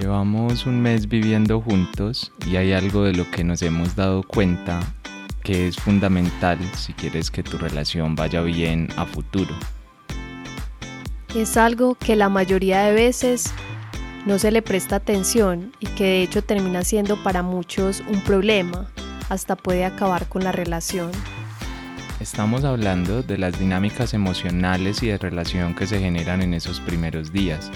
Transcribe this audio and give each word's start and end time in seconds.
Llevamos 0.00 0.64
un 0.64 0.80
mes 0.80 1.06
viviendo 1.06 1.60
juntos 1.60 2.32
y 2.46 2.56
hay 2.56 2.72
algo 2.72 3.04
de 3.04 3.12
lo 3.12 3.30
que 3.30 3.44
nos 3.44 3.60
hemos 3.60 3.94
dado 3.94 4.22
cuenta 4.22 4.80
que 5.44 5.68
es 5.68 5.76
fundamental 5.76 6.58
si 6.74 6.94
quieres 6.94 7.30
que 7.30 7.42
tu 7.42 7.58
relación 7.58 8.14
vaya 8.14 8.40
bien 8.40 8.88
a 8.96 9.04
futuro. 9.04 9.54
Es 11.34 11.58
algo 11.58 11.96
que 11.96 12.16
la 12.16 12.30
mayoría 12.30 12.80
de 12.80 12.94
veces 12.94 13.52
no 14.24 14.38
se 14.38 14.50
le 14.50 14.62
presta 14.62 14.96
atención 14.96 15.70
y 15.80 15.86
que 15.88 16.04
de 16.04 16.22
hecho 16.22 16.40
termina 16.40 16.82
siendo 16.82 17.22
para 17.22 17.42
muchos 17.42 18.02
un 18.08 18.22
problema, 18.22 18.90
hasta 19.28 19.54
puede 19.54 19.84
acabar 19.84 20.28
con 20.30 20.44
la 20.44 20.52
relación. 20.52 21.10
Estamos 22.20 22.64
hablando 22.64 23.22
de 23.22 23.36
las 23.36 23.58
dinámicas 23.58 24.14
emocionales 24.14 25.02
y 25.02 25.08
de 25.08 25.18
relación 25.18 25.74
que 25.74 25.86
se 25.86 26.00
generan 26.00 26.40
en 26.40 26.54
esos 26.54 26.80
primeros 26.80 27.34
días. 27.34 27.70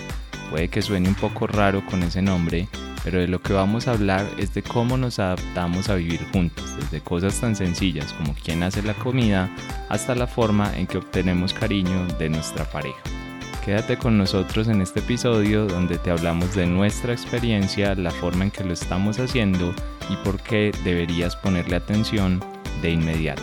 Puede 0.54 0.68
que 0.68 0.82
suene 0.82 1.08
un 1.08 1.16
poco 1.16 1.48
raro 1.48 1.84
con 1.84 2.04
ese 2.04 2.22
nombre, 2.22 2.68
pero 3.02 3.18
de 3.18 3.26
lo 3.26 3.42
que 3.42 3.52
vamos 3.52 3.88
a 3.88 3.90
hablar 3.90 4.24
es 4.38 4.54
de 4.54 4.62
cómo 4.62 4.96
nos 4.96 5.18
adaptamos 5.18 5.88
a 5.88 5.96
vivir 5.96 6.24
juntos, 6.32 6.76
desde 6.76 7.00
cosas 7.00 7.40
tan 7.40 7.56
sencillas 7.56 8.12
como 8.12 8.36
quién 8.40 8.62
hace 8.62 8.80
la 8.80 8.94
comida 8.94 9.50
hasta 9.88 10.14
la 10.14 10.28
forma 10.28 10.72
en 10.78 10.86
que 10.86 10.98
obtenemos 10.98 11.52
cariño 11.52 12.06
de 12.20 12.28
nuestra 12.28 12.70
pareja. 12.70 13.00
Quédate 13.64 13.96
con 13.96 14.16
nosotros 14.16 14.68
en 14.68 14.80
este 14.80 15.00
episodio 15.00 15.66
donde 15.66 15.98
te 15.98 16.12
hablamos 16.12 16.54
de 16.54 16.66
nuestra 16.66 17.12
experiencia, 17.12 17.96
la 17.96 18.12
forma 18.12 18.44
en 18.44 18.52
que 18.52 18.62
lo 18.62 18.74
estamos 18.74 19.18
haciendo 19.18 19.74
y 20.08 20.14
por 20.18 20.38
qué 20.40 20.70
deberías 20.84 21.34
ponerle 21.34 21.74
atención 21.74 22.38
de 22.80 22.92
inmediato. 22.92 23.42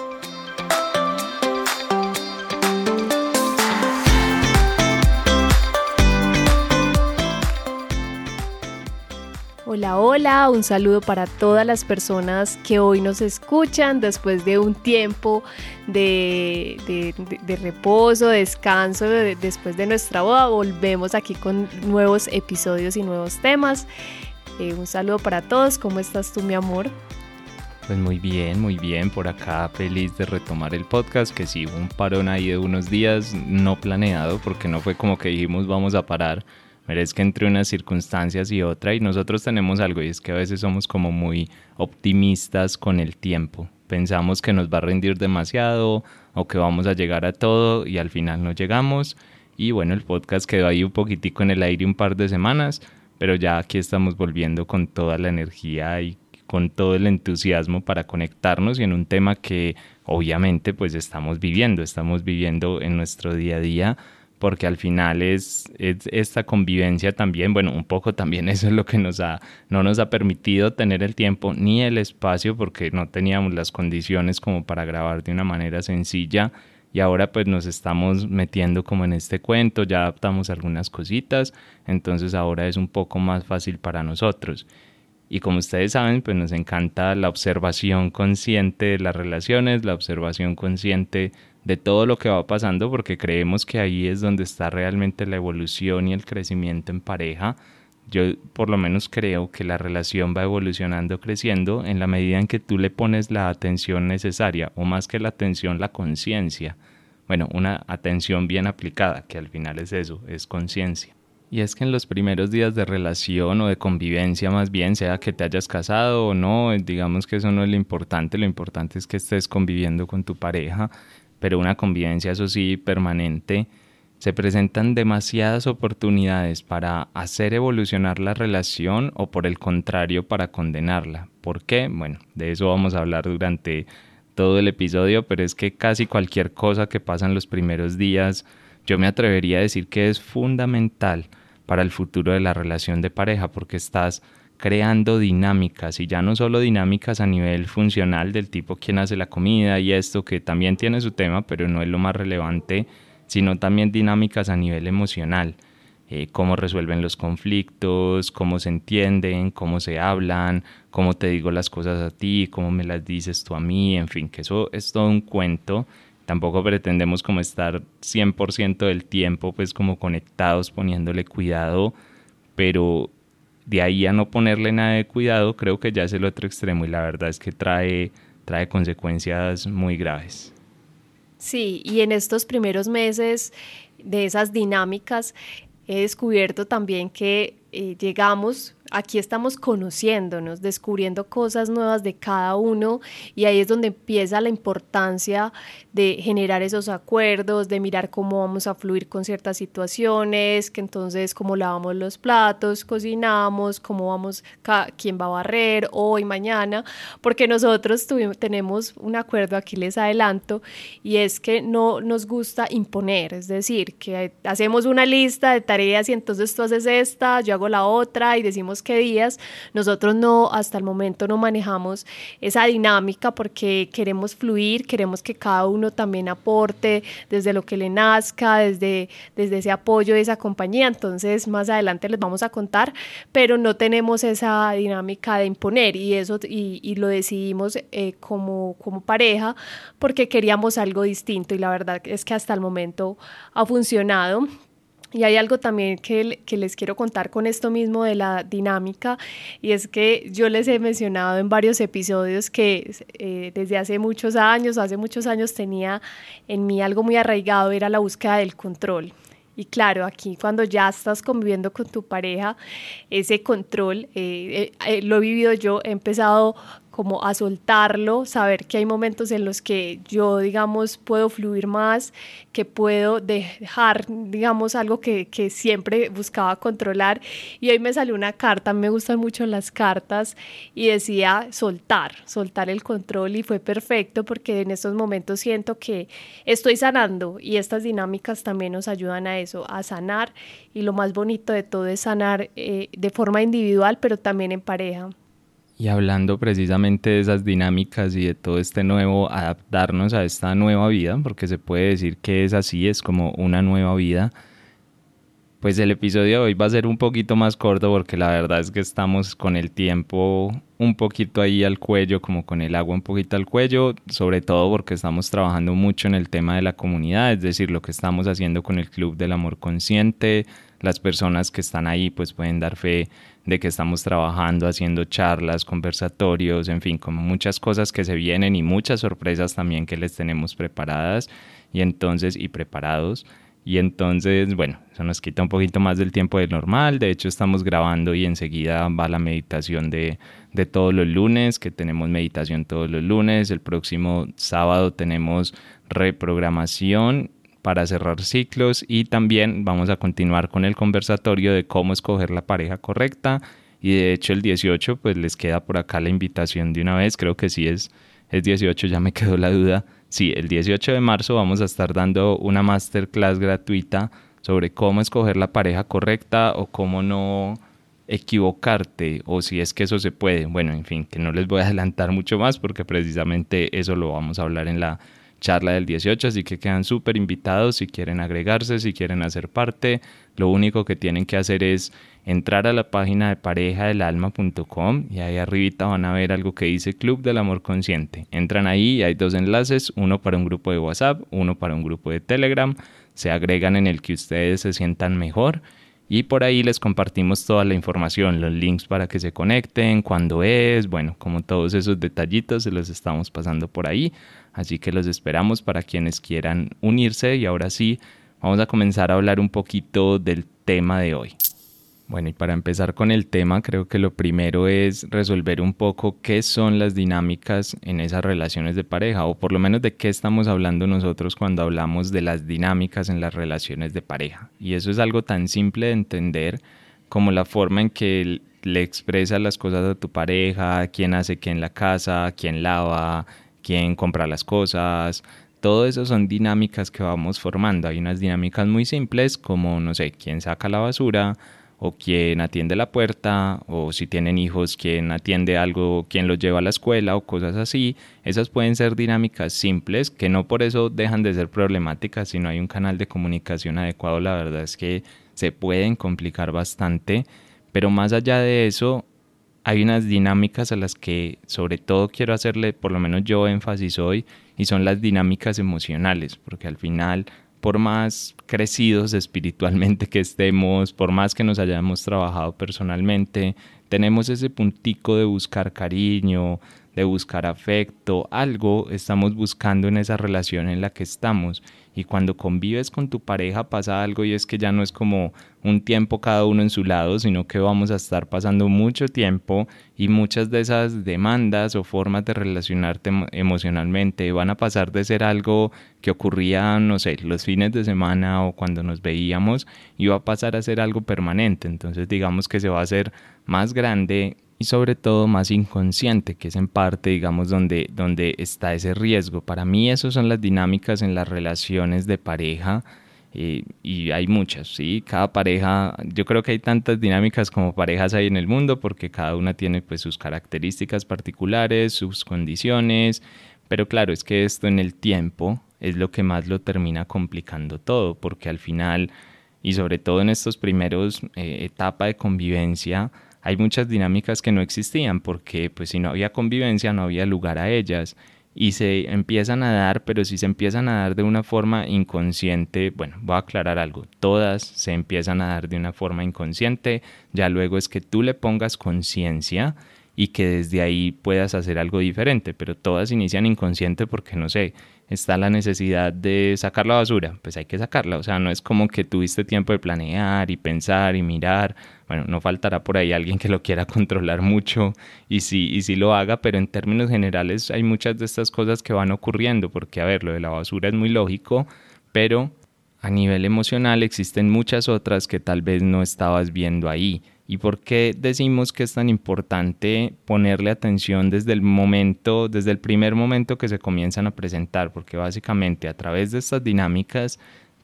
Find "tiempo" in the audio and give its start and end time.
14.73-15.45, 43.17-43.69, 71.13-71.53, 169.05-169.53, 309.71-310.51, 336.11-336.39, 485.81-486.21, 489.07-489.67, 524.93-525.59, 559.43-559.73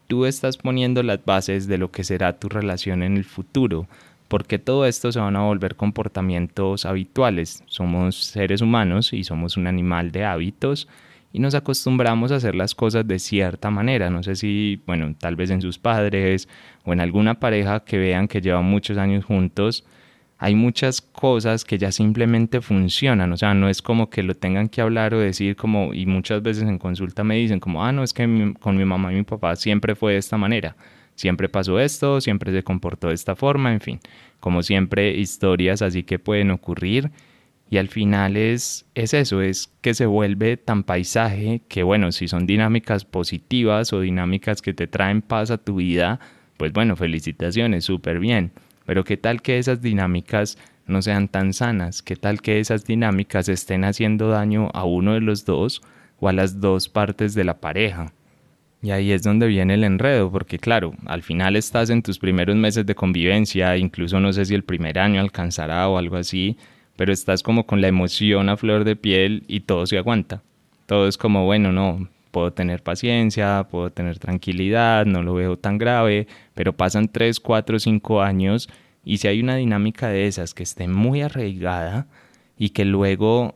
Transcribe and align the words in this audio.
tú 0.05 0.25
estás 0.25 0.55
poniendo 0.55 1.01
las 1.01 1.25
bases 1.25 1.67
de 1.67 1.79
lo 1.79 1.91
que 1.91 2.03
será 2.03 2.39
tu 2.39 2.47
relación 2.47 3.01
en 3.01 3.17
el 3.17 3.25
futuro, 3.25 3.87
porque 4.27 4.59
todo 4.59 4.85
esto 4.85 5.11
se 5.11 5.19
van 5.19 5.35
a 5.35 5.41
volver 5.41 5.75
comportamientos 5.75 6.85
habituales. 6.85 7.63
Somos 7.65 8.23
seres 8.23 8.61
humanos 8.61 9.11
y 9.13 9.23
somos 9.23 9.57
un 9.57 9.65
animal 9.65 10.11
de 10.11 10.25
hábitos 10.25 10.87
y 11.33 11.39
nos 11.39 11.55
acostumbramos 11.55 12.31
a 12.31 12.35
hacer 12.35 12.55
las 12.55 12.73
cosas 12.73 13.07
de 13.07 13.19
cierta 13.19 13.69
manera. 13.69 14.09
No 14.09 14.23
sé 14.23 14.35
si, 14.35 14.81
bueno, 14.85 15.15
tal 15.19 15.35
vez 15.35 15.49
en 15.49 15.61
sus 15.61 15.77
padres 15.77 16.47
o 16.85 16.93
en 16.93 16.99
alguna 16.99 17.39
pareja 17.39 17.81
que 17.81 17.97
vean 17.97 18.27
que 18.27 18.41
llevan 18.41 18.65
muchos 18.65 18.97
años 18.97 19.25
juntos, 19.25 19.85
hay 20.39 20.55
muchas 20.55 21.01
cosas 21.01 21.65
que 21.65 21.77
ya 21.77 21.91
simplemente 21.91 22.61
funcionan, 22.61 23.31
o 23.33 23.37
sea, 23.37 23.53
no 23.55 23.69
es 23.69 23.81
como 23.81 24.09
que 24.09 24.21
lo 24.21 24.35
tengan 24.35 24.69
que 24.69 24.81
hablar 24.81 25.13
o 25.13 25.19
decir 25.19 25.55
como, 25.55 25.93
y 25.93 26.05
muchas 26.05 26.43
veces 26.43 26.63
en 26.63 26.77
consulta 26.77 27.23
me 27.23 27.35
dicen 27.35 27.59
como, 27.59 27.83
ah, 27.83 27.91
no, 27.91 28.03
es 28.03 28.13
que 28.13 28.53
con 28.59 28.77
mi 28.77 28.85
mamá 28.85 29.11
y 29.11 29.15
mi 29.15 29.23
papá 29.23 29.55
siempre 29.55 29.95
fue 29.95 30.13
de 30.13 30.19
esta 30.19 30.37
manera, 30.37 30.75
siempre 31.15 31.49
pasó 31.49 31.79
esto, 31.79 32.21
siempre 32.21 32.51
se 32.51 32.63
comportó 32.63 33.07
de 33.07 33.15
esta 33.15 33.35
forma, 33.35 33.73
en 33.73 33.81
fin, 33.81 33.99
como 34.39 34.61
siempre 34.61 35.17
historias 35.17 35.81
así 35.81 36.03
que 36.03 36.19
pueden 36.19 36.51
ocurrir 36.51 37.11
y 37.69 37.77
al 37.77 37.89
final 37.89 38.37
es, 38.37 38.85
es 38.95 39.13
eso, 39.13 39.41
es 39.41 39.71
que 39.81 39.93
se 39.93 40.05
vuelve 40.05 40.55
tan 40.55 40.83
paisaje 40.83 41.61
que 41.67 41.83
bueno, 41.83 42.11
si 42.11 42.27
son 42.27 42.45
dinámicas 42.45 43.03
positivas 43.03 43.91
o 43.91 43.99
dinámicas 43.99 44.61
que 44.61 44.73
te 44.73 44.87
traen 44.87 45.21
paz 45.21 45.51
a 45.51 45.57
tu 45.57 45.75
vida, 45.75 46.19
pues 46.55 46.71
bueno, 46.71 46.95
felicitaciones, 46.95 47.83
súper 47.83 48.19
bien. 48.19 48.51
Pero 48.85 49.03
qué 49.03 49.17
tal 49.17 49.41
que 49.41 49.57
esas 49.57 49.81
dinámicas 49.81 50.57
no 50.87 51.01
sean 51.01 51.27
tan 51.27 51.51
sanas, 51.51 52.01
qué 52.01 52.15
tal 52.15 52.41
que 52.41 52.59
esas 52.59 52.85
dinámicas 52.85 53.49
estén 53.49 53.83
haciendo 53.83 54.29
daño 54.29 54.69
a 54.73 54.85
uno 54.85 55.13
de 55.13 55.21
los 55.21 55.43
dos 55.43 55.81
o 56.19 56.29
a 56.29 56.33
las 56.33 56.61
dos 56.61 56.87
partes 56.87 57.33
de 57.33 57.43
la 57.43 57.59
pareja. 57.59 58.13
Y 58.81 58.91
ahí 58.91 59.11
es 59.11 59.23
donde 59.23 59.47
viene 59.47 59.73
el 59.73 59.83
enredo, 59.83 60.31
porque 60.31 60.59
claro, 60.59 60.93
al 61.05 61.23
final 61.23 61.57
estás 61.57 61.89
en 61.89 62.01
tus 62.01 62.19
primeros 62.19 62.55
meses 62.55 62.85
de 62.85 62.95
convivencia, 62.95 63.75
incluso 63.75 64.21
no 64.21 64.31
sé 64.31 64.45
si 64.45 64.55
el 64.55 64.63
primer 64.63 64.99
año 64.99 65.19
alcanzará 65.19 65.89
o 65.89 65.97
algo 65.97 66.15
así, 66.15 66.57
pero 66.97 67.13
estás 67.13 67.43
como 67.43 67.65
con 67.65 67.79
la 67.79 67.87
emoción 67.87 68.49
a 68.49 68.57
flor 68.57 68.83
de 68.83 68.97
piel 68.97 69.45
y 69.47 69.61
todo 69.61 69.85
se 69.85 69.97
aguanta. 69.97 70.41
Todo 70.87 71.07
es 71.07 71.17
como, 71.17 71.45
bueno, 71.45 71.71
no, 71.71 72.09
puedo 72.31 72.51
tener 72.51 72.83
paciencia, 72.83 73.67
puedo 73.69 73.91
tener 73.91 74.19
tranquilidad, 74.19 75.05
no 75.05 75.23
lo 75.23 75.35
veo 75.35 75.57
tan 75.57 75.77
grave, 75.77 76.27
pero 76.53 76.73
pasan 76.73 77.07
3, 77.07 77.39
4, 77.39 77.79
5 77.79 78.21
años 78.21 78.67
y 79.05 79.17
si 79.17 79.27
hay 79.27 79.39
una 79.39 79.55
dinámica 79.55 80.09
de 80.09 80.27
esas 80.27 80.53
que 80.53 80.63
esté 80.63 80.87
muy 80.87 81.21
arraigada 81.21 82.07
y 82.57 82.69
que 82.69 82.83
luego, 82.83 83.55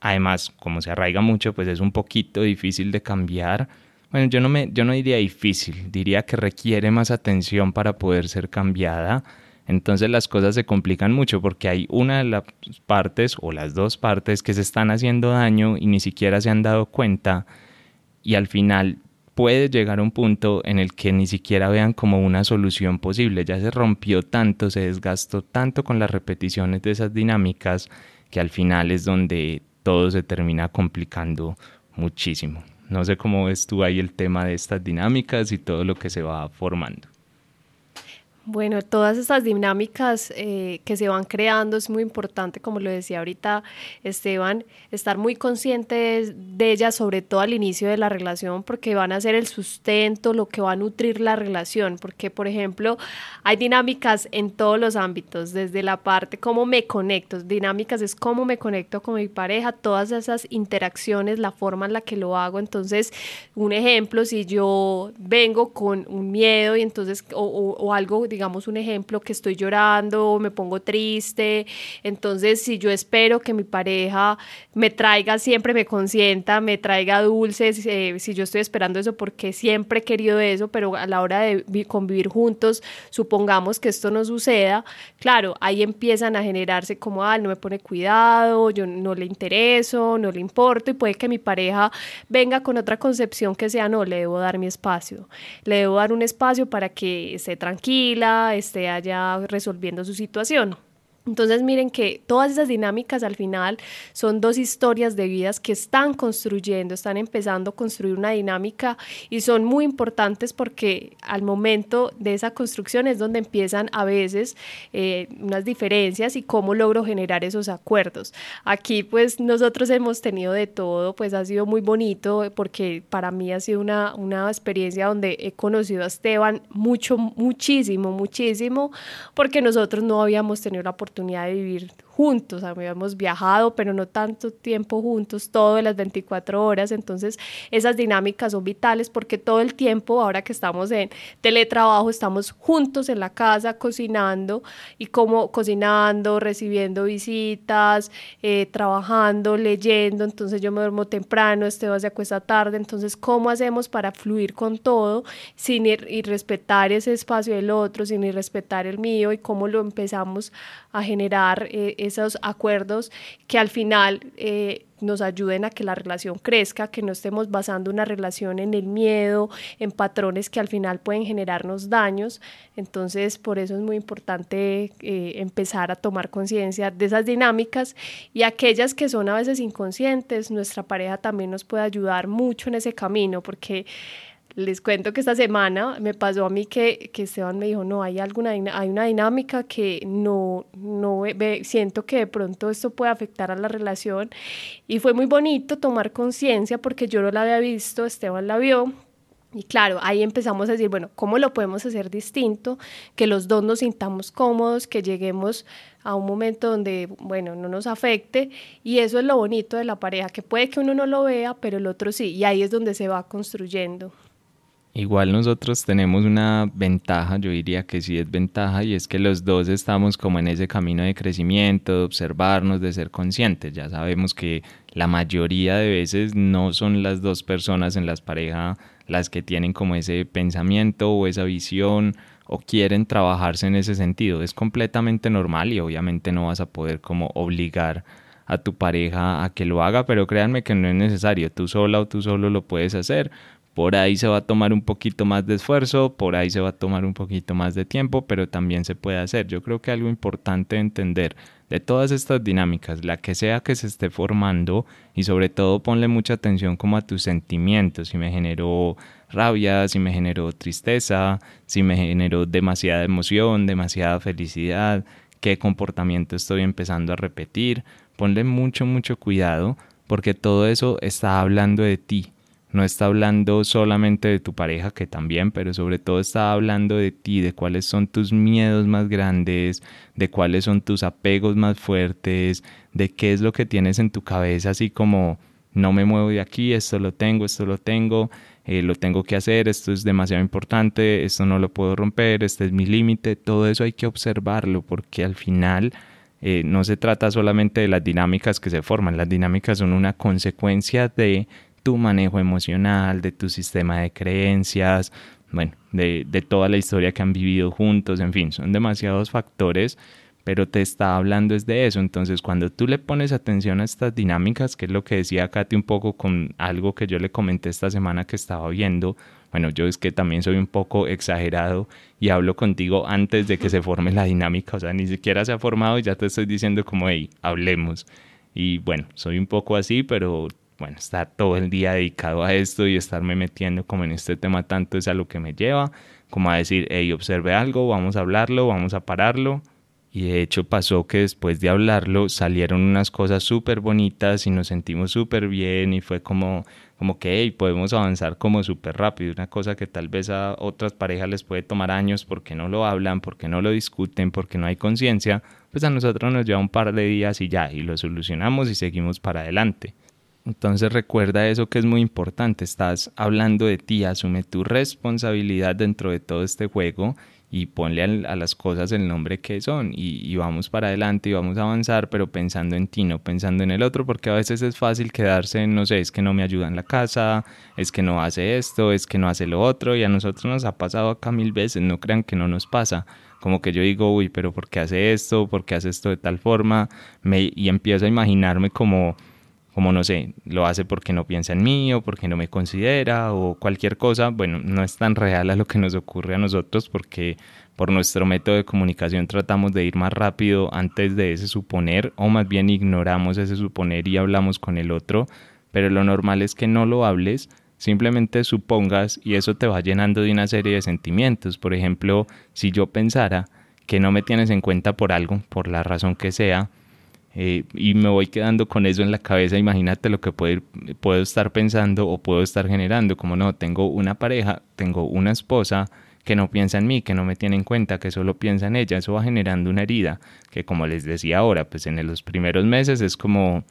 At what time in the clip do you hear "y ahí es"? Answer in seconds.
212.34-212.70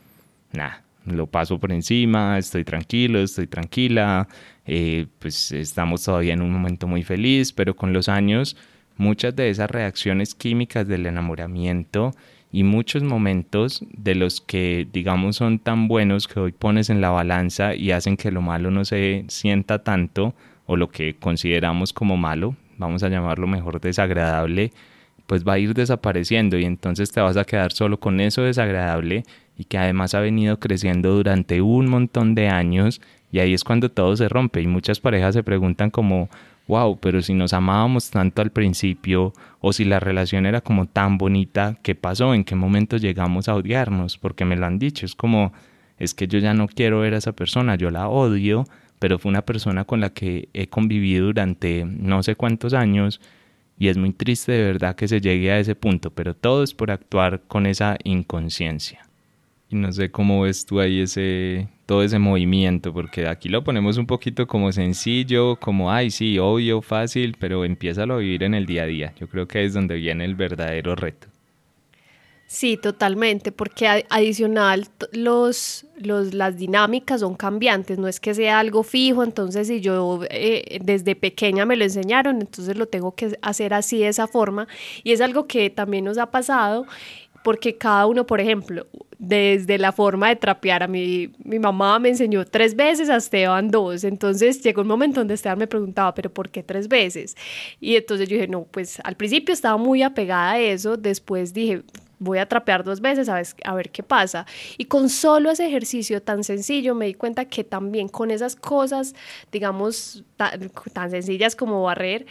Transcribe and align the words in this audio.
nada, 0.51 0.83
lo 1.05 1.27
paso 1.27 1.59
por 1.59 1.71
encima, 1.71 2.37
estoy 2.37 2.63
tranquilo, 2.63 3.19
estoy 3.19 3.47
tranquila, 3.47 4.27
eh, 4.65 5.07
pues 5.19 5.51
estamos 5.51 6.03
todavía 6.03 6.33
en 6.33 6.41
un 6.41 6.51
momento 6.51 6.87
muy 6.87 7.03
feliz, 7.03 7.51
pero 7.53 7.75
con 7.75 7.91
los 7.91 8.07
años 8.07 8.55
muchas 8.97 9.35
de 9.35 9.49
esas 9.49 9.71
reacciones 9.71 10.35
químicas 10.35 10.87
del 10.87 11.05
enamoramiento 11.05 12.11
y 12.53 12.63
muchos 12.63 13.01
momentos 13.01 13.83
de 13.97 14.13
los 14.13 14.39
que 14.39 14.87
digamos 14.93 15.37
son 15.37 15.57
tan 15.57 15.87
buenos 15.87 16.27
que 16.27 16.39
hoy 16.39 16.51
pones 16.51 16.91
en 16.91 17.01
la 17.01 17.09
balanza 17.09 17.73
y 17.73 17.89
hacen 17.89 18.15
que 18.15 18.31
lo 18.31 18.43
malo 18.43 18.69
no 18.69 18.85
se 18.85 19.25
sienta 19.27 19.83
tanto 19.83 20.35
o 20.67 20.77
lo 20.77 20.89
que 20.89 21.15
consideramos 21.15 21.93
como 21.93 22.15
malo, 22.15 22.55
vamos 22.77 23.01
a 23.01 23.09
llamarlo 23.09 23.47
mejor 23.47 23.81
desagradable, 23.81 24.71
pues 25.25 25.43
va 25.43 25.53
a 25.53 25.59
ir 25.59 25.73
desapareciendo 25.73 26.59
y 26.59 26.65
entonces 26.65 27.11
te 27.11 27.21
vas 27.21 27.37
a 27.37 27.43
quedar 27.43 27.71
solo 27.71 27.99
con 27.99 28.21
eso 28.21 28.43
desagradable 28.43 29.23
y 29.57 29.63
que 29.63 29.79
además 29.79 30.13
ha 30.13 30.19
venido 30.19 30.59
creciendo 30.59 31.15
durante 31.15 31.59
un 31.59 31.87
montón 31.87 32.35
de 32.35 32.49
años 32.49 33.01
y 33.31 33.39
ahí 33.39 33.55
es 33.55 33.63
cuando 33.63 33.89
todo 33.89 34.15
se 34.15 34.29
rompe 34.29 34.61
y 34.61 34.67
muchas 34.67 34.99
parejas 34.99 35.33
se 35.33 35.41
preguntan 35.41 35.89
como, 35.89 36.29
wow, 36.67 36.97
pero 36.99 37.21
si 37.21 37.33
nos 37.33 37.53
amábamos 37.53 38.09
tanto 38.09 38.41
al 38.41 38.51
principio 38.51 39.33
o 39.59 39.73
si 39.73 39.85
la 39.85 39.99
relación 39.99 40.45
era 40.45 40.61
como 40.61 40.87
tan 40.87 41.17
bonita, 41.17 41.77
¿qué 41.83 41.95
pasó? 41.95 42.33
¿En 42.33 42.43
qué 42.43 42.55
momento 42.55 42.97
llegamos 42.97 43.47
a 43.47 43.55
odiarnos? 43.55 44.17
Porque 44.17 44.45
me 44.45 44.55
lo 44.55 44.65
han 44.65 44.79
dicho, 44.79 45.05
es 45.05 45.15
como, 45.15 45.53
es 45.97 46.13
que 46.13 46.27
yo 46.27 46.39
ya 46.39 46.53
no 46.53 46.67
quiero 46.67 46.99
ver 47.01 47.13
a 47.13 47.17
esa 47.17 47.33
persona, 47.33 47.75
yo 47.75 47.91
la 47.91 48.07
odio, 48.07 48.65
pero 48.99 49.19
fue 49.19 49.29
una 49.29 49.41
persona 49.41 49.83
con 49.83 49.99
la 49.99 50.11
que 50.11 50.49
he 50.53 50.67
convivido 50.67 51.25
durante 51.25 51.85
no 51.85 52.23
sé 52.23 52.35
cuántos 52.35 52.73
años 52.73 53.19
y 53.77 53.89
es 53.89 53.97
muy 53.97 54.13
triste 54.13 54.51
de 54.51 54.63
verdad 54.63 54.95
que 54.95 55.07
se 55.07 55.19
llegue 55.19 55.51
a 55.51 55.59
ese 55.59 55.75
punto, 55.75 56.11
pero 56.11 56.35
todo 56.35 56.63
es 56.63 56.73
por 56.73 56.91
actuar 56.91 57.41
con 57.47 57.65
esa 57.65 57.97
inconsciencia. 58.03 59.01
Y 59.69 59.75
no 59.75 59.91
sé 59.91 60.11
cómo 60.11 60.41
ves 60.41 60.65
tú 60.65 60.79
ahí 60.79 61.01
ese, 61.01 61.67
todo 61.93 62.01
ese 62.01 62.17
movimiento, 62.17 62.91
porque 62.91 63.27
aquí 63.27 63.49
lo 63.49 63.63
ponemos 63.63 63.99
un 63.99 64.07
poquito 64.07 64.47
como 64.47 64.71
sencillo, 64.71 65.57
como, 65.57 65.91
ay, 65.91 66.09
sí, 66.09 66.39
obvio, 66.39 66.81
fácil, 66.81 67.35
pero 67.39 67.65
empieza 67.65 68.01
a 68.01 68.17
vivir 68.17 68.41
en 68.41 68.55
el 68.55 68.65
día 68.65 68.81
a 68.81 68.85
día. 68.87 69.13
Yo 69.19 69.27
creo 69.27 69.47
que 69.47 69.63
es 69.63 69.75
donde 69.75 69.93
viene 69.97 70.25
el 70.25 70.33
verdadero 70.33 70.95
reto. 70.95 71.27
Sí, 72.47 72.77
totalmente, 72.77 73.51
porque 73.51 74.05
adicional 74.09 74.87
los, 75.11 75.85
los, 75.97 76.33
las 76.33 76.57
dinámicas 76.57 77.19
son 77.19 77.35
cambiantes, 77.35 77.99
no 77.99 78.07
es 78.07 78.19
que 78.19 78.33
sea 78.33 78.59
algo 78.59 78.81
fijo, 78.81 79.23
entonces 79.23 79.67
si 79.67 79.79
yo 79.79 80.21
eh, 80.31 80.79
desde 80.83 81.15
pequeña 81.15 81.65
me 81.65 81.75
lo 81.75 81.83
enseñaron, 81.83 82.41
entonces 82.41 82.75
lo 82.75 82.87
tengo 82.87 83.13
que 83.13 83.37
hacer 83.43 83.75
así 83.75 83.99
de 83.99 84.07
esa 84.07 84.25
forma, 84.25 84.67
y 85.03 85.11
es 85.11 85.21
algo 85.21 85.45
que 85.45 85.69
también 85.69 86.05
nos 86.05 86.17
ha 86.17 86.31
pasado 86.31 86.87
porque 87.43 87.77
cada 87.77 88.05
uno, 88.07 88.25
por 88.25 88.39
ejemplo, 88.39 88.87
desde 89.19 89.77
la 89.77 89.91
forma 89.91 90.29
de 90.29 90.35
trapear, 90.35 90.83
a 90.83 90.87
mí, 90.87 91.31
mi 91.43 91.59
mamá 91.59 91.97
me 91.99 92.09
enseñó 92.09 92.45
tres 92.45 92.75
veces, 92.75 93.09
a 93.09 93.15
Esteban 93.15 93.69
dos, 93.69 94.03
entonces 94.03 94.61
llegó 94.61 94.81
un 94.81 94.87
momento 94.87 95.21
donde 95.21 95.33
Esteban 95.33 95.59
me 95.59 95.67
preguntaba, 95.67 96.13
pero 96.13 96.29
¿por 96.33 96.49
qué 96.49 96.61
tres 96.61 96.87
veces? 96.87 97.35
Y 97.79 97.95
entonces 97.95 98.27
yo 98.27 98.35
dije, 98.35 98.47
no, 98.47 98.63
pues 98.63 98.99
al 99.03 99.15
principio 99.15 99.53
estaba 99.53 99.77
muy 99.77 100.03
apegada 100.03 100.51
a 100.51 100.59
eso, 100.59 100.97
después 100.97 101.53
dije, 101.53 101.83
voy 102.19 102.37
a 102.37 102.47
trapear 102.47 102.83
dos 102.83 103.01
veces 103.01 103.29
a 103.29 103.35
ver, 103.35 103.47
a 103.63 103.75
ver, 103.75 103.89
qué 103.91 104.03
pasa. 104.03 104.45
Y 104.77 104.85
con 104.85 105.09
solo 105.09 105.51
ese 105.51 105.67
ejercicio 105.67 106.21
tan 106.21 106.43
sencillo 106.43 106.95
me 106.95 107.05
di 107.05 107.13
cuenta 107.13 107.45
que 107.45 107.63
también 107.63 108.07
con 108.07 108.31
esas 108.31 108.55
cosas, 108.55 109.13
digamos, 109.51 110.23
tan 110.93 111.11
sencillas 111.11 111.55
como 111.55 111.83
barrer, 111.83 112.25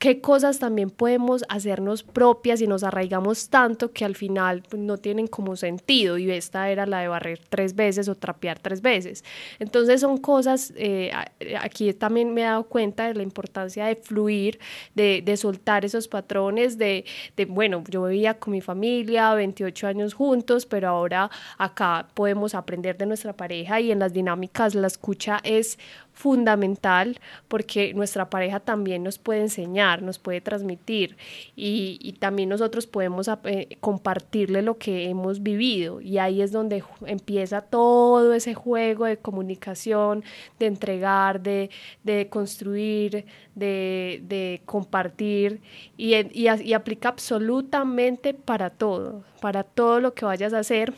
qué 0.00 0.22
cosas 0.22 0.58
también 0.58 0.88
podemos 0.88 1.44
hacernos 1.50 2.02
propias 2.02 2.62
y 2.62 2.66
nos 2.66 2.84
arraigamos 2.84 3.50
tanto 3.50 3.92
que 3.92 4.06
al 4.06 4.16
final 4.16 4.62
pues, 4.68 4.82
no 4.82 4.96
tienen 4.96 5.26
como 5.26 5.56
sentido 5.56 6.16
y 6.16 6.30
esta 6.30 6.70
era 6.70 6.86
la 6.86 7.00
de 7.00 7.08
barrer 7.08 7.38
tres 7.50 7.76
veces 7.76 8.08
o 8.08 8.14
trapear 8.14 8.58
tres 8.58 8.80
veces. 8.80 9.24
Entonces 9.58 10.00
son 10.00 10.16
cosas, 10.16 10.72
eh, 10.76 11.12
aquí 11.60 11.92
también 11.92 12.32
me 12.32 12.40
he 12.40 12.44
dado 12.44 12.64
cuenta 12.64 13.08
de 13.08 13.14
la 13.14 13.22
importancia 13.22 13.84
de 13.84 13.96
fluir, 13.96 14.58
de, 14.94 15.20
de 15.22 15.36
soltar 15.36 15.84
esos 15.84 16.08
patrones, 16.08 16.78
de, 16.78 17.04
de, 17.36 17.44
bueno, 17.44 17.84
yo 17.86 18.04
vivía 18.04 18.38
con 18.38 18.54
mi 18.54 18.62
familia, 18.62 19.34
28 19.34 19.86
años 19.86 20.14
juntos, 20.14 20.64
pero 20.64 20.88
ahora 20.88 21.30
acá 21.58 22.08
podemos 22.14 22.54
aprender 22.54 22.96
de 22.96 23.04
nuestra 23.04 23.34
pareja 23.34 23.82
y 23.82 23.92
en 23.92 23.98
las 23.98 24.14
dinámicas 24.14 24.74
la 24.74 24.86
escucha 24.86 25.40
es 25.44 25.78
fundamental 26.20 27.18
porque 27.48 27.94
nuestra 27.94 28.28
pareja 28.28 28.60
también 28.60 29.02
nos 29.02 29.18
puede 29.18 29.40
enseñar, 29.40 30.02
nos 30.02 30.18
puede 30.18 30.42
transmitir 30.42 31.16
y, 31.56 32.14
también 32.18 32.50
nosotros 32.50 32.86
podemos 32.86 33.30
eh, 33.44 33.78
compartirle 33.80 34.60
lo 34.60 34.76
que 34.76 35.08
hemos 35.08 35.42
vivido. 35.42 36.02
Y 36.02 36.18
ahí 36.18 36.42
es 36.42 36.52
donde 36.52 36.84
empieza 37.06 37.62
todo 37.62 38.34
ese 38.34 38.52
juego 38.52 39.06
de 39.06 39.16
comunicación, 39.16 40.22
de 40.58 40.66
entregar, 40.66 41.40
de, 41.40 41.70
construir, 42.28 43.24
de, 43.54 44.60
compartir 44.66 45.62
y, 45.96 46.14
y 46.34 46.72
aplica 46.74 47.08
absolutamente 47.08 48.34
para 48.34 48.68
todo, 48.68 49.24
para 49.40 49.62
todo 49.64 50.00
lo 50.00 50.12
que 50.12 50.26
vayas 50.26 50.52
a 50.52 50.58
hacer 50.58 50.92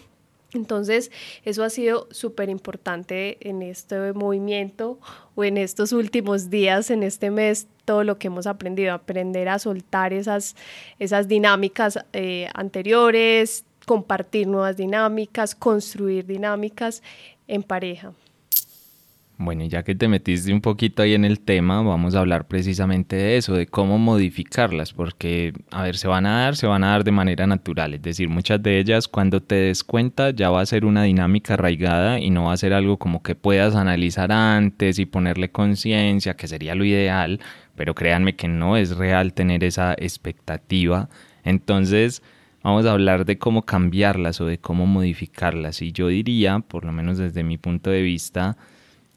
entonces, 0.55 1.11
eso 1.45 1.65
ha 1.65 1.71
sido 1.71 2.09
súper 2.11 2.51
importante 2.51 3.39
en 3.49 3.63
este 3.63 4.13
movimiento 4.13 4.99
o 5.35 5.45
en 5.45 5.57
estos 5.57 5.93
últimos 5.93 6.51
días, 6.51 6.91
en 6.91 7.03
este 7.03 7.31
mes, 7.31 7.69
todo 7.85 8.05
lo 8.05 8.19
que 8.19 8.27
hemos 8.27 8.47
aprendido, 8.47 8.93
aprender 8.93 9.49
a 9.49 9.59
soltar 9.59 10.13
esas, 10.13 10.55
esas 10.99 11.27
dinámicas 11.27 11.99
eh, 12.13 12.49
anteriores, 12.55 13.65
compartir 13.87 14.47
nuevas 14.47 14.77
dinámicas, 14.77 15.55
construir 15.55 16.27
dinámicas 16.27 17.03
en 17.49 17.63
pareja. 17.63 18.13
Bueno, 19.45 19.65
ya 19.65 19.83
que 19.83 19.97
te 19.97 20.07
metiste 20.07 20.53
un 20.53 20.61
poquito 20.61 21.03
ahí 21.03 21.15
en 21.15 21.25
el 21.25 21.41
tema, 21.41 21.83
vamos 21.83 22.15
a 22.15 22.21
hablar 22.21 22.47
precisamente 22.47 23.17
de 23.17 23.37
eso, 23.37 23.55
de 23.55 23.67
cómo 23.67 23.99
modificarlas, 23.99 24.93
porque, 24.93 25.53
a 25.73 25.83
ver, 25.83 25.97
se 25.97 26.07
van 26.07 26.27
a 26.27 26.43
dar, 26.43 26.55
se 26.55 26.69
van 26.69 26.85
a 26.85 26.91
dar 26.91 27.03
de 27.03 27.11
manera 27.11 27.45
natural, 27.49 27.95
es 27.95 28.03
decir, 28.03 28.29
muchas 28.29 28.63
de 28.63 28.79
ellas 28.79 29.09
cuando 29.09 29.43
te 29.43 29.57
des 29.57 29.83
cuenta 29.83 30.31
ya 30.31 30.51
va 30.51 30.61
a 30.61 30.67
ser 30.67 30.85
una 30.85 31.03
dinámica 31.03 31.55
arraigada 31.55 32.21
y 32.21 32.31
no 32.31 32.45
va 32.45 32.53
a 32.53 32.57
ser 32.57 32.73
algo 32.73 32.99
como 32.99 33.25
que 33.25 33.35
puedas 33.35 33.75
analizar 33.75 34.31
antes 34.31 35.01
y 35.01 35.07
ponerle 35.07 35.51
conciencia, 35.51 36.35
que 36.35 36.47
sería 36.47 36.77
lo 36.77 36.85
ideal, 36.85 37.41
pero 37.75 37.97
créanme 37.97 38.37
que 38.37 38.47
no 38.47 38.77
es 38.77 38.97
real 38.97 39.33
tener 39.35 39.65
esa 39.65 39.95
expectativa. 39.95 41.09
Entonces, 41.43 42.23
vamos 42.63 42.87
a 42.87 42.93
hablar 42.93 43.25
de 43.25 43.39
cómo 43.39 43.63
cambiarlas 43.63 44.41
o 44.41 44.47
de 44.47 44.59
cómo 44.59 44.87
modificarlas. 44.87 45.83
Y 45.83 45.91
yo 45.91 46.07
diría, 46.07 46.61
por 46.61 46.85
lo 46.85 46.93
menos 46.93 47.19
desde 47.19 47.43
mi 47.43 47.59
punto 47.59 47.91
de 47.91 48.03
vista, 48.03 48.57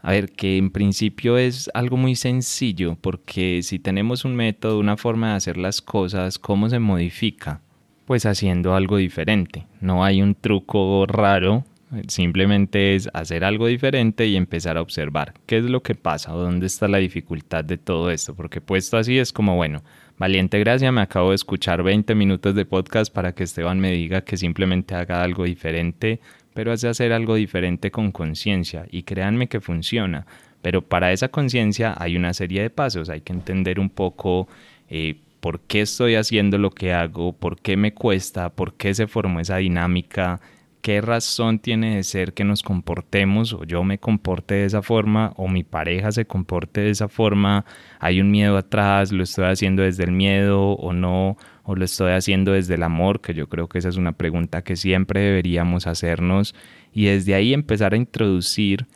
a 0.06 0.12
ver, 0.12 0.34
que 0.34 0.58
en 0.58 0.70
principio 0.70 1.40
es 1.40 1.68
algo 1.74 1.98
muy 1.98 2.16
sencillo, 2.16 2.96
porque 3.02 3.64
si 3.64 3.80
tenemos 3.80 4.24
un 4.24 4.36
método, 4.36 4.78
una 4.78 4.98
forma 4.98 5.32
de 5.32 5.38
hacer 5.38 5.58
las 5.58 5.82
cosas, 5.82 6.38
¿cómo 6.38 6.70
se 6.70 6.78
modifica? 6.78 7.62
Pues 8.06 8.28
haciendo 8.28 8.76
algo 8.76 8.98
diferente. 8.98 9.66
No 9.82 10.06
hay 10.06 10.22
un 10.22 10.36
truco 10.36 11.08
raro, 11.08 11.66
simplemente 12.08 12.94
es 12.94 13.10
hacer 13.14 13.44
algo 13.44 13.66
diferente 13.66 14.28
y 14.28 14.36
empezar 14.36 14.78
a 14.78 14.84
observar 14.84 15.34
qué 15.48 15.58
es 15.58 15.64
lo 15.64 15.82
que 15.82 15.96
pasa 15.96 16.36
o 16.36 16.40
dónde 16.40 16.68
está 16.68 16.88
la 16.88 17.00
dificultad 17.00 17.66
de 17.66 17.80
todo 17.80 18.12
esto, 18.12 18.36
porque 18.36 18.62
puesto 18.62 18.98
así 18.98 19.18
es 19.18 19.34
como, 19.34 19.56
bueno, 19.56 19.82
valiente 20.20 20.60
gracia, 20.60 20.92
me 20.92 21.02
acabo 21.02 21.30
de 21.30 21.36
escuchar 21.36 21.82
20 21.82 22.14
minutos 22.14 22.54
de 22.54 22.68
podcast 22.68 23.12
para 23.12 23.34
que 23.34 23.44
Esteban 23.44 23.80
me 23.80 23.92
diga 23.92 24.22
que 24.22 24.38
simplemente 24.38 24.94
haga 24.94 25.24
algo 25.24 25.46
diferente, 25.46 26.20
pero 26.56 26.72
hace 26.72 26.88
hacer 26.88 27.12
algo 27.12 27.36
diferente 27.36 27.92
con 27.92 28.14
conciencia 28.14 28.88
y 28.90 29.04
créanme 29.04 29.48
que 29.48 29.60
funciona. 29.60 30.26
Pero 30.62 30.82
para 30.82 31.12
esa 31.12 31.28
conciencia 31.28 31.94
hay 31.98 32.16
una 32.16 32.34
serie 32.34 32.62
de 32.62 32.70
pasos, 32.70 33.10
hay 33.10 33.22
que 33.22 33.34
entender 33.34 33.78
un 33.78 33.90
poco 33.90 34.48
eh, 34.90 35.18
por 35.42 35.60
qué 35.60 35.82
estoy 35.82 36.16
haciendo 36.16 36.58
lo 36.58 36.72
que 36.72 36.94
hago, 36.94 37.34
por 37.34 37.60
qué 37.60 37.76
me 37.76 37.94
cuesta, 37.94 38.50
por 38.50 38.76
qué 38.76 38.94
se 38.94 39.06
formó 39.06 39.42
esa 39.42 39.58
dinámica, 39.58 40.40
qué 40.82 41.02
razón 41.02 41.60
tiene 41.60 41.98
de 41.98 42.04
ser 42.04 42.34
que 42.34 42.46
nos 42.46 42.64
comportemos 42.64 43.52
o 43.52 43.66
yo 43.66 43.84
me 43.84 43.98
comporte 43.98 44.56
de 44.56 44.66
esa 44.66 44.82
forma 44.82 45.34
o 45.36 45.50
mi 45.50 45.66
pareja 45.66 46.14
se 46.14 46.26
comporte 46.26 46.82
de 46.82 46.92
esa 46.92 47.10
forma, 47.10 47.66
hay 48.00 48.22
un 48.22 48.32
miedo 48.32 48.56
atrás, 48.56 49.12
lo 49.12 49.24
estoy 49.24 49.46
haciendo 49.46 49.84
desde 49.84 50.06
el 50.06 50.14
miedo 50.14 50.72
o 50.72 50.94
no, 50.94 51.38
o 51.66 51.76
lo 51.76 51.84
estoy 51.84 52.12
haciendo 52.12 52.52
desde 52.52 52.76
el 52.76 52.84
amor, 52.84 53.22
que 53.22 53.34
yo 53.34 53.50
creo 53.50 53.68
que 53.68 53.80
esa 53.80 53.90
es 53.90 53.98
una 53.98 54.14
pregunta 54.14 54.64
que 54.64 54.76
siempre 54.76 55.20
deberíamos 55.20 55.88
hacernos 55.88 56.56
y 56.94 57.06
desde 57.06 57.34
ahí 57.36 57.54
empezar 57.54 57.94
a 57.94 57.98
introducir 57.98 58.88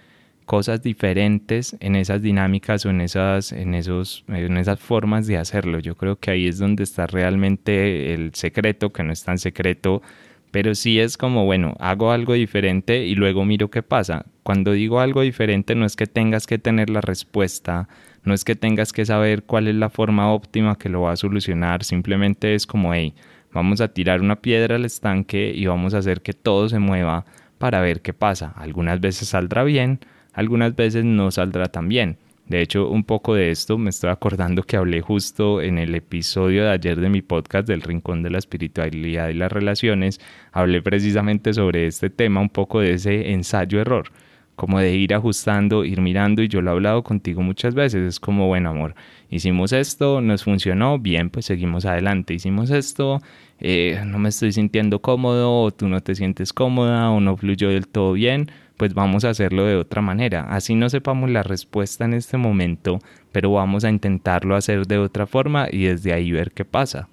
cosas 0.46 0.82
diferentes 0.82 1.76
en 1.80 1.96
esas 1.96 2.22
dinámicas 2.22 2.86
o 2.86 2.90
en 2.90 3.02
esas, 3.02 3.52
en, 3.52 3.76
esos, 3.76 4.24
en 4.28 4.58
esas 4.58 4.80
formas 4.80 5.28
de 5.28 5.38
hacerlo. 5.38 5.80
Yo 5.80 5.96
creo 5.96 6.16
que 6.16 6.32
ahí 6.32 6.48
es 6.48 6.58
donde 6.58 6.84
está 6.84 7.06
realmente 7.06 8.14
el 8.14 8.34
secreto, 8.34 8.92
que 8.92 9.04
no 9.04 9.14
es 9.14 9.24
tan 9.24 9.38
secreto, 9.38 10.02
pero 10.50 10.74
sí 10.74 11.00
es 11.00 11.18
como, 11.18 11.46
bueno, 11.46 11.76
hago 11.80 12.12
algo 12.12 12.34
diferente 12.34 13.06
y 13.06 13.16
luego 13.16 13.46
miro 13.46 13.70
qué 13.70 13.84
pasa. 13.84 14.26
cuando 14.42 14.72
digo 14.72 15.00
algo 15.00 15.22
diferente 15.22 15.76
no 15.76 15.86
es 15.86 15.96
que 15.96 16.08
tengas 16.08 16.48
que 16.48 16.58
tener 16.58 16.90
la 16.90 17.02
respuesta, 17.02 17.88
no 18.24 18.34
es 18.34 18.44
que 18.44 18.56
tengas 18.56 18.94
que 18.94 19.06
saber 19.06 19.44
cuál 19.44 19.68
es 19.68 19.76
la 19.76 19.90
forma 19.90 20.32
óptima 20.32 20.78
que 20.78 20.90
lo 20.90 21.02
va 21.02 21.14
a 21.14 21.18
solucionar, 21.18 21.84
simplemente 21.84 22.56
es 22.56 22.66
como, 22.68 22.94
hey, 22.94 23.14
vamos 23.54 23.82
a 23.82 23.88
tirar 23.88 24.22
una 24.22 24.36
piedra 24.38 24.76
al 24.76 24.86
estanque 24.86 25.52
y 25.56 25.66
vamos 25.66 25.94
a 25.94 26.00
hacer 26.00 26.22
que 26.22 26.34
todo 26.34 26.70
se 26.70 26.80
mueva 26.80 27.26
para 27.58 27.82
ver 27.82 28.02
qué 28.02 28.14
pasa. 28.14 28.54
Algunas 28.56 29.00
veces 29.00 29.30
saldrá 29.30 29.64
bien, 29.64 30.00
algunas 30.34 30.76
veces 30.76 31.04
no 31.06 31.32
saldrá 31.32 31.68
tan 31.68 31.88
bien. 31.90 32.18
De 32.48 32.62
hecho, 32.62 32.90
un 32.90 33.04
poco 33.04 33.36
de 33.36 33.52
esto 33.52 33.78
me 33.78 33.92
estoy 33.92 34.10
acordando 34.10 34.64
que 34.64 34.76
hablé 34.76 35.02
justo 35.02 35.62
en 35.62 35.78
el 35.78 35.94
episodio 35.94 36.64
de 36.64 36.72
ayer 36.72 37.00
de 37.00 37.10
mi 37.10 37.22
podcast 37.22 37.68
del 37.68 37.84
Rincón 37.84 38.24
de 38.24 38.32
la 38.32 38.40
Espiritualidad 38.40 39.30
y 39.30 39.36
las 39.36 39.52
Relaciones. 39.52 40.20
Hablé 40.52 40.82
precisamente 40.82 41.54
sobre 41.54 41.86
este 41.86 42.10
tema, 42.10 42.42
un 42.42 42.50
poco 42.50 42.80
de 42.80 42.94
ese 42.94 43.34
ensayo-error 43.34 44.12
como 44.60 44.78
de 44.82 44.94
ir 44.94 45.14
ajustando, 45.14 45.86
ir 45.86 46.02
mirando 46.02 46.42
y 46.44 46.50
yo 46.50 46.62
lo 46.62 46.72
he 46.72 46.74
hablado 46.74 47.02
contigo 47.02 47.42
muchas 47.42 47.76
veces, 47.76 48.06
es 48.06 48.20
como, 48.20 48.48
bueno 48.48 48.72
amor, 48.72 48.94
hicimos 49.30 49.72
esto, 49.72 50.20
nos 50.20 50.44
funcionó, 50.44 51.00
bien, 51.00 51.30
pues 51.30 51.46
seguimos 51.46 51.86
adelante, 51.86 52.34
hicimos 52.34 52.70
esto, 52.70 53.22
eh, 53.62 54.04
no 54.06 54.20
me 54.20 54.28
estoy 54.28 54.52
sintiendo 54.52 55.00
cómodo 55.00 55.62
o 55.62 55.72
tú 55.72 55.88
no 55.88 56.02
te 56.02 56.14
sientes 56.14 56.52
cómoda 56.52 57.10
o 57.10 57.22
no 57.22 57.38
fluyó 57.38 57.70
del 57.70 57.88
todo 57.88 58.12
bien, 58.12 58.52
pues 58.76 58.94
vamos 58.94 59.24
a 59.24 59.30
hacerlo 59.30 59.64
de 59.64 59.78
otra 59.78 60.02
manera. 60.02 60.42
Así 60.50 60.76
no 60.76 60.90
sepamos 60.90 61.30
la 61.30 61.44
respuesta 61.44 62.04
en 62.04 62.14
este 62.14 62.36
momento, 62.36 63.00
pero 63.32 63.54
vamos 63.54 63.86
a 63.86 63.90
intentarlo 63.90 64.58
hacer 64.58 64.88
de 64.88 64.98
otra 64.98 65.26
forma 65.26 65.68
y 65.72 65.86
desde 65.86 66.12
ahí 66.12 66.32
ver 66.34 66.52
qué 66.52 66.66
pasa. 66.66 67.08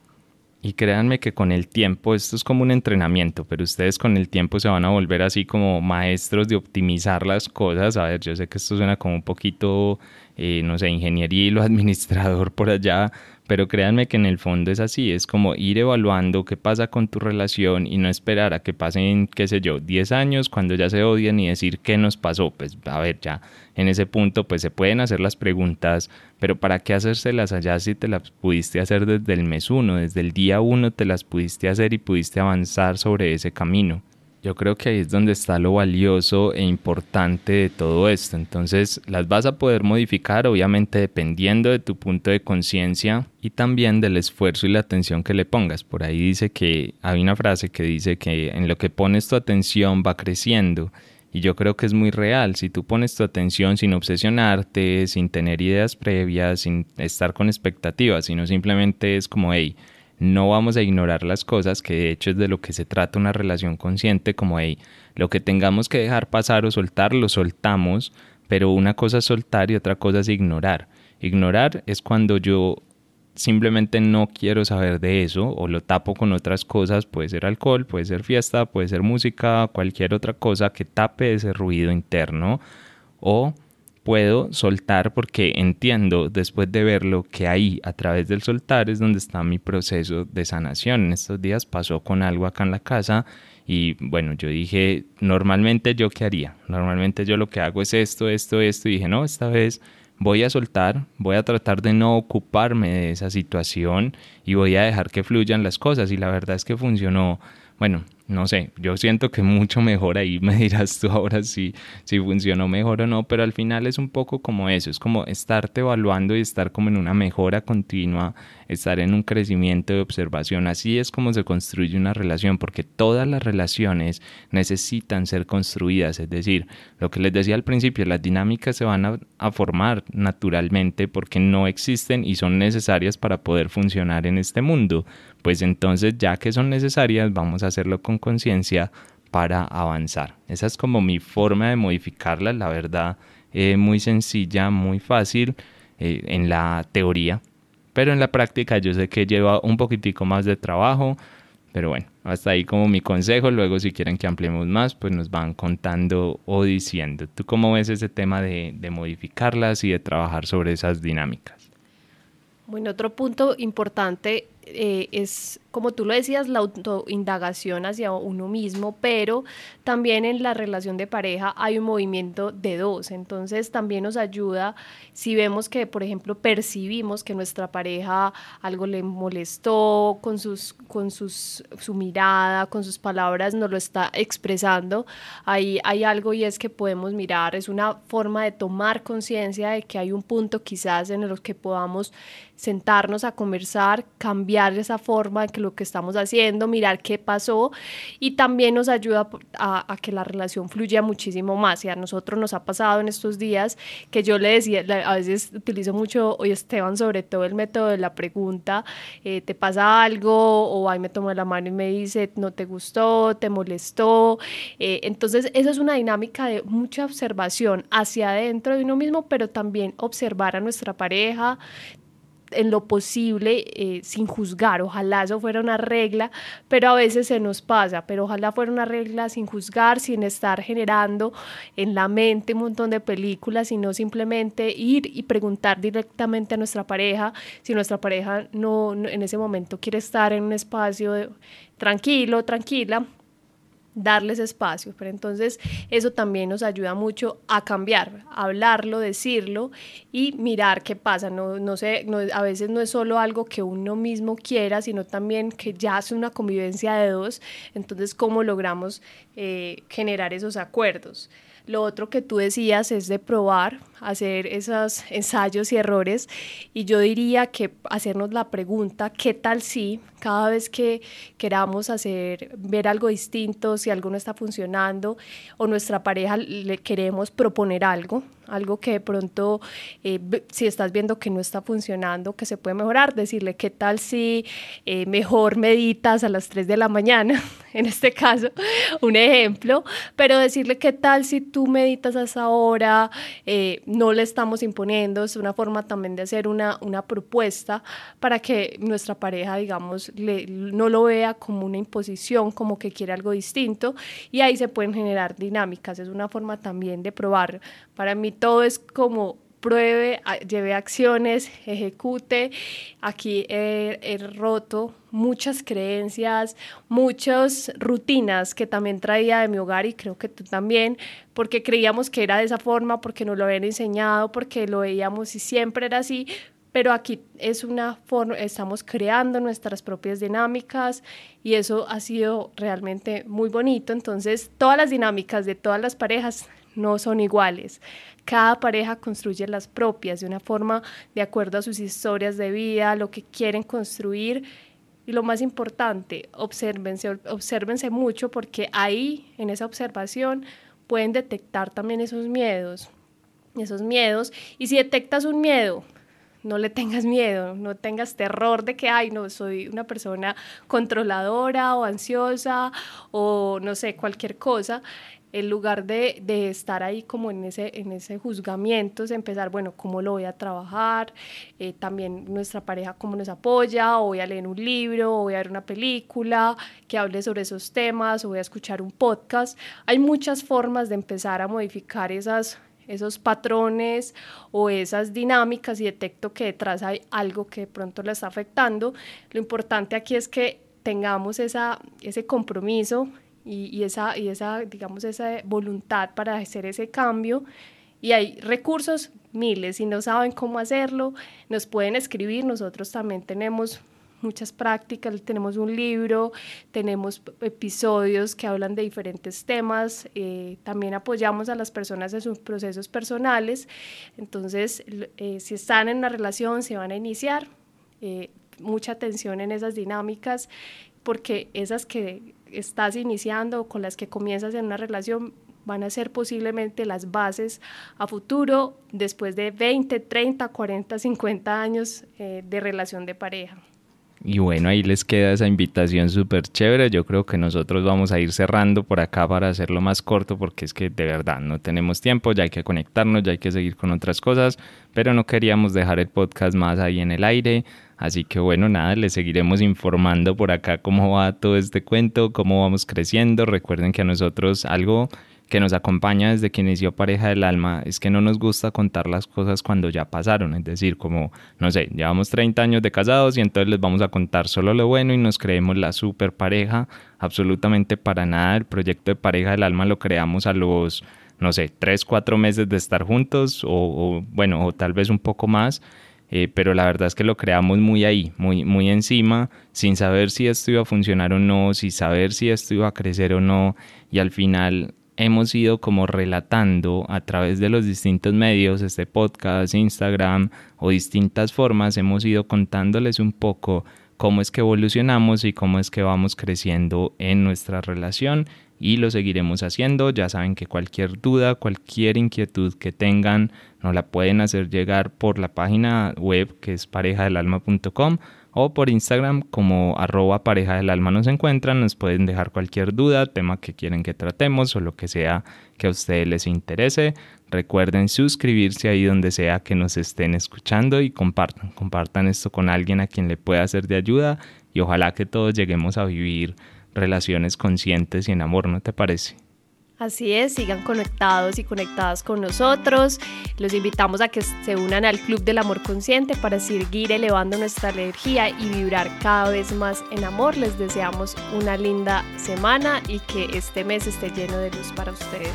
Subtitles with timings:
[0.67, 4.29] Y créanme que con el tiempo, esto es como un entrenamiento, pero ustedes con el
[4.29, 7.97] tiempo se van a volver así como maestros de optimizar las cosas.
[7.97, 10.01] A ver, yo sé que esto suena como un poquito,
[10.37, 13.13] eh, no sé, ingeniería y lo administrador por allá,
[13.47, 17.09] pero créanme que en el fondo es así, es como ir evaluando qué pasa con
[17.09, 20.91] tu relación y no esperar a que pasen, qué sé yo, 10 años cuando ya
[20.91, 22.51] se odian y decir qué nos pasó.
[22.51, 23.41] Pues a ver, ya
[23.75, 27.95] en ese punto pues se pueden hacer las preguntas, pero ¿para qué hacérselas allá si
[27.95, 31.69] te las pudiste hacer desde el mes 1, desde el día 1 te las pudiste
[31.69, 34.03] hacer y pudiste avanzar sobre ese camino?
[34.47, 38.37] Yo creo que ahí es donde está lo valioso e importante de todo esto.
[38.37, 44.01] Entonces las vas a poder modificar obviamente dependiendo de tu punto de conciencia y también
[44.01, 45.83] del esfuerzo y la atención que le pongas.
[45.83, 49.35] Por ahí dice que hay una frase que dice que en lo que pones tu
[49.35, 50.93] atención va creciendo.
[51.33, 52.55] Y yo creo que es muy real.
[52.55, 58.27] Si tú pones tu atención sin obsesionarte, sin tener ideas previas, sin estar con expectativas,
[58.27, 59.75] sino simplemente es como, hey,
[60.19, 63.19] no vamos a ignorar las cosas, que de hecho es de lo que se trata
[63.19, 64.79] una relación consciente, como hey,
[65.15, 68.13] lo que tengamos que dejar pasar o soltar, lo soltamos,
[68.49, 70.89] pero una cosa es soltar y otra cosa es ignorar.
[71.21, 72.77] Ignorar es cuando yo
[73.35, 77.87] simplemente no quiero saber de eso o lo tapo con otras cosas, puede ser alcohol,
[77.87, 82.61] puede ser fiesta, puede ser música, cualquier otra cosa que tape ese ruido interno
[83.21, 83.55] o
[84.07, 89.19] puedo soltar porque entiendo después de verlo que ahí a través del soltar es donde
[89.19, 91.07] está mi proceso de sanación.
[91.07, 93.27] En estos días pasó con algo acá en la casa
[93.67, 98.29] y bueno, yo dije, normalmente yo qué haría, normalmente yo lo que hago es esto,
[98.29, 99.81] esto, esto y dije, no, esta vez
[100.21, 104.85] voy a soltar, voy a tratar de no ocuparme de esa situación y voy a
[104.85, 107.41] dejar que fluyan las cosas y la verdad es que funcionó
[107.79, 112.19] bueno, no sé, yo siento que mucho mejor ahí me dirás tú ahora si, si
[112.19, 115.81] funcionó mejor o no, pero al final es un poco como eso, es como estarte
[115.81, 118.35] evaluando y estar como en una mejora continua,
[118.69, 123.29] estar en un crecimiento de observación, así es como se construye una relación, porque todas
[123.29, 126.67] las relaciones necesitan ser construidas, es decir,
[126.99, 131.39] lo que les decía al principio, las dinámicas se van a, a formar naturalmente porque
[131.39, 135.07] no existen y son necesarias para poder funcionar en este mundo,
[135.47, 138.91] pues entonces ya que son necesarias vamos a hacerlo con conciencia
[139.31, 140.35] para avanzar.
[140.49, 143.17] Esa es como mi forma de modificarla, la verdad,
[143.53, 145.55] eh, muy sencilla, muy fácil
[146.01, 147.41] eh, en la teoría,
[147.93, 151.17] pero en la práctica yo sé que lleva un poquitico más de trabajo,
[151.71, 155.31] pero bueno, hasta ahí como mi consejo, luego si quieren que ampliemos más, pues nos
[155.31, 157.29] van contando o diciendo.
[157.33, 161.71] ¿Tú cómo ves ese tema de, de modificarlas y de trabajar sobre esas dinámicas?
[162.67, 168.97] Bueno, otro punto importante eh, es, como tú lo decías, la autoindagación hacia uno mismo,
[168.99, 169.45] pero
[169.85, 173.11] también en la relación de pareja hay un movimiento de dos.
[173.11, 174.75] Entonces también nos ayuda
[175.13, 181.11] si vemos que, por ejemplo, percibimos que nuestra pareja algo le molestó con, sus, con
[181.11, 185.05] sus, su mirada, con sus palabras, nos lo está expresando.
[185.45, 189.83] Ahí hay algo y es que podemos mirar, es una forma de tomar conciencia de
[189.83, 192.15] que hay un punto quizás en el que podamos
[192.57, 197.73] sentarnos a conversar, cambiar esa forma en que lo que estamos haciendo, mirar qué pasó
[198.21, 201.85] y también nos ayuda a, que la relación fluya muchísimo más.
[201.85, 203.79] Y a nosotros nos ha pasado en estos días
[204.11, 207.99] que yo le decía, a veces utilizo mucho hoy Esteban sobre todo el método de
[207.99, 208.85] la pregunta,
[209.25, 210.69] eh, ¿te pasa algo?
[210.69, 213.37] O ahí me toma la mano y me dice, ¿no te gustó?
[213.37, 214.39] ¿Te molestó?
[214.79, 219.49] Eh, entonces, eso es una dinámica de mucha observación hacia adentro de uno mismo, pero
[219.49, 221.59] también observar a nuestra pareja,
[222.57, 224.83] en lo posible eh, sin juzgar.
[224.83, 226.31] Ojalá eso fuera una regla,
[226.69, 230.63] pero a veces se nos pasa, pero ojalá fuera una regla sin juzgar, sin estar
[230.63, 231.33] generando
[231.77, 236.87] en la mente un montón de películas, sino simplemente ir y preguntar directamente a nuestra
[236.87, 241.31] pareja si nuestra pareja no, en ese momento quiere estar en un espacio
[241.79, 243.07] tranquilo, tranquila
[243.97, 244.95] darles espacio.
[244.97, 245.59] Pero entonces
[245.91, 249.73] eso también nos ayuda mucho a cambiar, hablarlo, decirlo
[250.13, 251.31] y mirar qué pasa.
[251.31, 255.51] No, no sé, a veces no es solo algo que uno mismo quiera, sino también
[255.51, 257.43] que ya es una convivencia de dos.
[257.75, 259.03] Entonces, ¿cómo logramos
[259.35, 261.29] eh, generar esos acuerdos?
[261.67, 266.29] Lo otro que tú decías es de probar, hacer esos ensayos y errores.
[266.73, 271.03] Y yo diría que hacernos la pregunta, ¿qué tal si cada vez que
[271.39, 275.17] queramos hacer, ver algo distinto, si algo no está funcionando
[275.57, 279.61] o nuestra pareja le queremos proponer algo, algo que de pronto,
[280.05, 283.99] eh, si estás viendo que no está funcionando, que se puede mejorar, decirle qué tal
[283.99, 284.45] si
[284.85, 288.49] eh, mejor meditas a las 3 de la mañana, en este caso,
[289.01, 293.11] un ejemplo, pero decirle qué tal si tú meditas a esa hora,
[293.45, 297.83] eh, no le estamos imponiendo, es una forma también de hacer una, una propuesta
[298.21, 303.13] para que nuestra pareja, digamos, le, no lo vea como una imposición, como que quiere
[303.13, 303.95] algo distinto,
[304.31, 307.61] y ahí se pueden generar dinámicas, es una forma también de probar.
[307.95, 312.53] Para mí todo es como pruebe, lleve acciones, ejecute.
[313.01, 316.57] Aquí he, roto muchas creencias,
[316.89, 320.99] muchas rutinas que también traía de mi hogar y creo que tú también,
[321.35, 325.35] porque creíamos que era de esa forma, porque nos lo habían enseñado, porque lo veíamos
[325.35, 326.29] y siempre era así,
[326.71, 331.03] pero aquí es una forma, estamos creando nuestras propias dinámicas
[331.43, 333.93] y eso ha sido realmente muy bonito.
[333.93, 337.81] Entonces, todas las dinámicas de todas las parejas no son iguales.
[338.27, 340.83] Cada pareja construye las propias de una forma
[341.15, 344.43] de acuerdo a sus historias de vida, lo que quieren construir.
[345.07, 350.45] Y lo más importante, obsérvense, obsérvense mucho porque ahí, en esa observación,
[350.89, 352.91] pueden detectar también esos miedos,
[353.57, 354.33] esos miedos.
[354.59, 355.85] Y si detectas un miedo,
[356.43, 360.35] no le tengas miedo, no tengas terror de que, ay, no, soy una persona
[360.67, 362.73] controladora o ansiosa
[363.13, 364.83] o no sé, cualquier cosa
[365.33, 369.73] en lugar de, de, estar ahí como en ese, en ese juzgamiento, es empezar, bueno,
[369.73, 371.13] ¿cómo lo voy a trabajar?
[371.59, 373.99] Eh, también nuestra pareja, ¿cómo nos apoya?
[373.99, 376.57] O voy a leer un libro, o voy a ver una película
[376.89, 379.59] que hable sobre esos temas, o voy a escuchar un podcast.
[379.85, 384.15] Hay muchas formas de empezar a modificar esas, esos patrones
[384.53, 388.95] o esas dinámicas y detecto que detrás hay algo que de pronto le está afectando.
[389.33, 393.09] Lo importante aquí es que tengamos esa, ese compromiso
[393.47, 397.45] y, esa, y esa, digamos, esa voluntad para hacer ese cambio.
[398.03, 401.15] Y hay recursos miles, si no saben cómo hacerlo,
[401.49, 403.81] nos pueden escribir, nosotros también tenemos
[404.23, 406.33] muchas prácticas, tenemos un libro,
[406.73, 412.39] tenemos episodios que hablan de diferentes temas, eh, también apoyamos a las personas en sus
[412.39, 413.69] procesos personales,
[414.17, 414.85] entonces
[415.17, 417.47] eh, si están en una relación, se van a iniciar,
[418.01, 420.49] eh, mucha atención en esas dinámicas,
[421.03, 425.91] porque esas que estás iniciando o con las que comienzas en una relación van a
[425.91, 427.61] ser posiblemente las bases
[427.99, 433.59] a futuro después de 20, 30, 40, 50 años eh, de relación de pareja.
[434.25, 436.91] Y bueno, ahí les queda esa invitación súper chévere.
[436.91, 440.65] Yo creo que nosotros vamos a ir cerrando por acá para hacerlo más corto porque
[440.65, 443.77] es que de verdad no tenemos tiempo, ya hay que conectarnos, ya hay que seguir
[443.77, 444.59] con otras cosas,
[444.95, 447.65] pero no queríamos dejar el podcast más ahí en el aire.
[447.97, 452.63] Así que bueno, nada, les seguiremos informando por acá cómo va todo este cuento, cómo
[452.63, 453.47] vamos creciendo.
[453.47, 455.09] Recuerden que a nosotros algo
[455.49, 459.07] que nos acompaña desde que inició Pareja del Alma es que no nos gusta contar
[459.07, 463.39] las cosas cuando ya pasaron, es decir, como, no sé, llevamos 30 años de casados
[463.39, 466.89] y entonces les vamos a contar solo lo bueno y nos creemos la super pareja,
[467.19, 471.05] absolutamente para nada, el proyecto de Pareja del Alma lo creamos a los,
[471.39, 475.21] no sé, 3, 4 meses de estar juntos o, o bueno, o tal vez un
[475.21, 475.81] poco más
[476.31, 480.31] eh, pero la verdad es que lo creamos muy ahí, muy, muy encima, sin saber
[480.31, 483.41] si esto iba a funcionar o no, sin saber si esto iba a crecer o
[483.41, 483.77] no,
[484.11, 489.75] y al final hemos ido como relatando a través de los distintos medios, este podcast,
[489.75, 493.85] Instagram o distintas formas, hemos ido contándoles un poco
[494.17, 498.47] cómo es que evolucionamos y cómo es que vamos creciendo en nuestra relación
[498.79, 500.11] y lo seguiremos haciendo.
[500.11, 503.53] Ya saben que cualquier duda, cualquier inquietud que tengan,
[503.83, 508.19] nos la pueden hacer llegar por la página web que es parejadelalma.com
[508.59, 513.27] o por Instagram como arroba pareja del alma nos encuentran, nos pueden dejar cualquier duda,
[513.27, 515.45] tema que quieren que tratemos o lo que sea
[515.77, 517.13] que a ustedes les interese.
[517.51, 523.01] Recuerden suscribirse ahí donde sea que nos estén escuchando y compartan, compartan esto con alguien
[523.01, 524.39] a quien le pueda ser de ayuda
[524.73, 526.57] y ojalá que todos lleguemos a vivir
[526.95, 529.37] relaciones conscientes y en amor, ¿no te parece?
[529.99, 533.19] Así es, sigan conectados y conectadas con nosotros.
[533.57, 537.91] Los invitamos a que se unan al Club del Amor Consciente para seguir elevando nuestra
[537.91, 540.59] energía y vibrar cada vez más en amor.
[540.59, 545.51] Les deseamos una linda semana y que este mes esté lleno de luz para ustedes.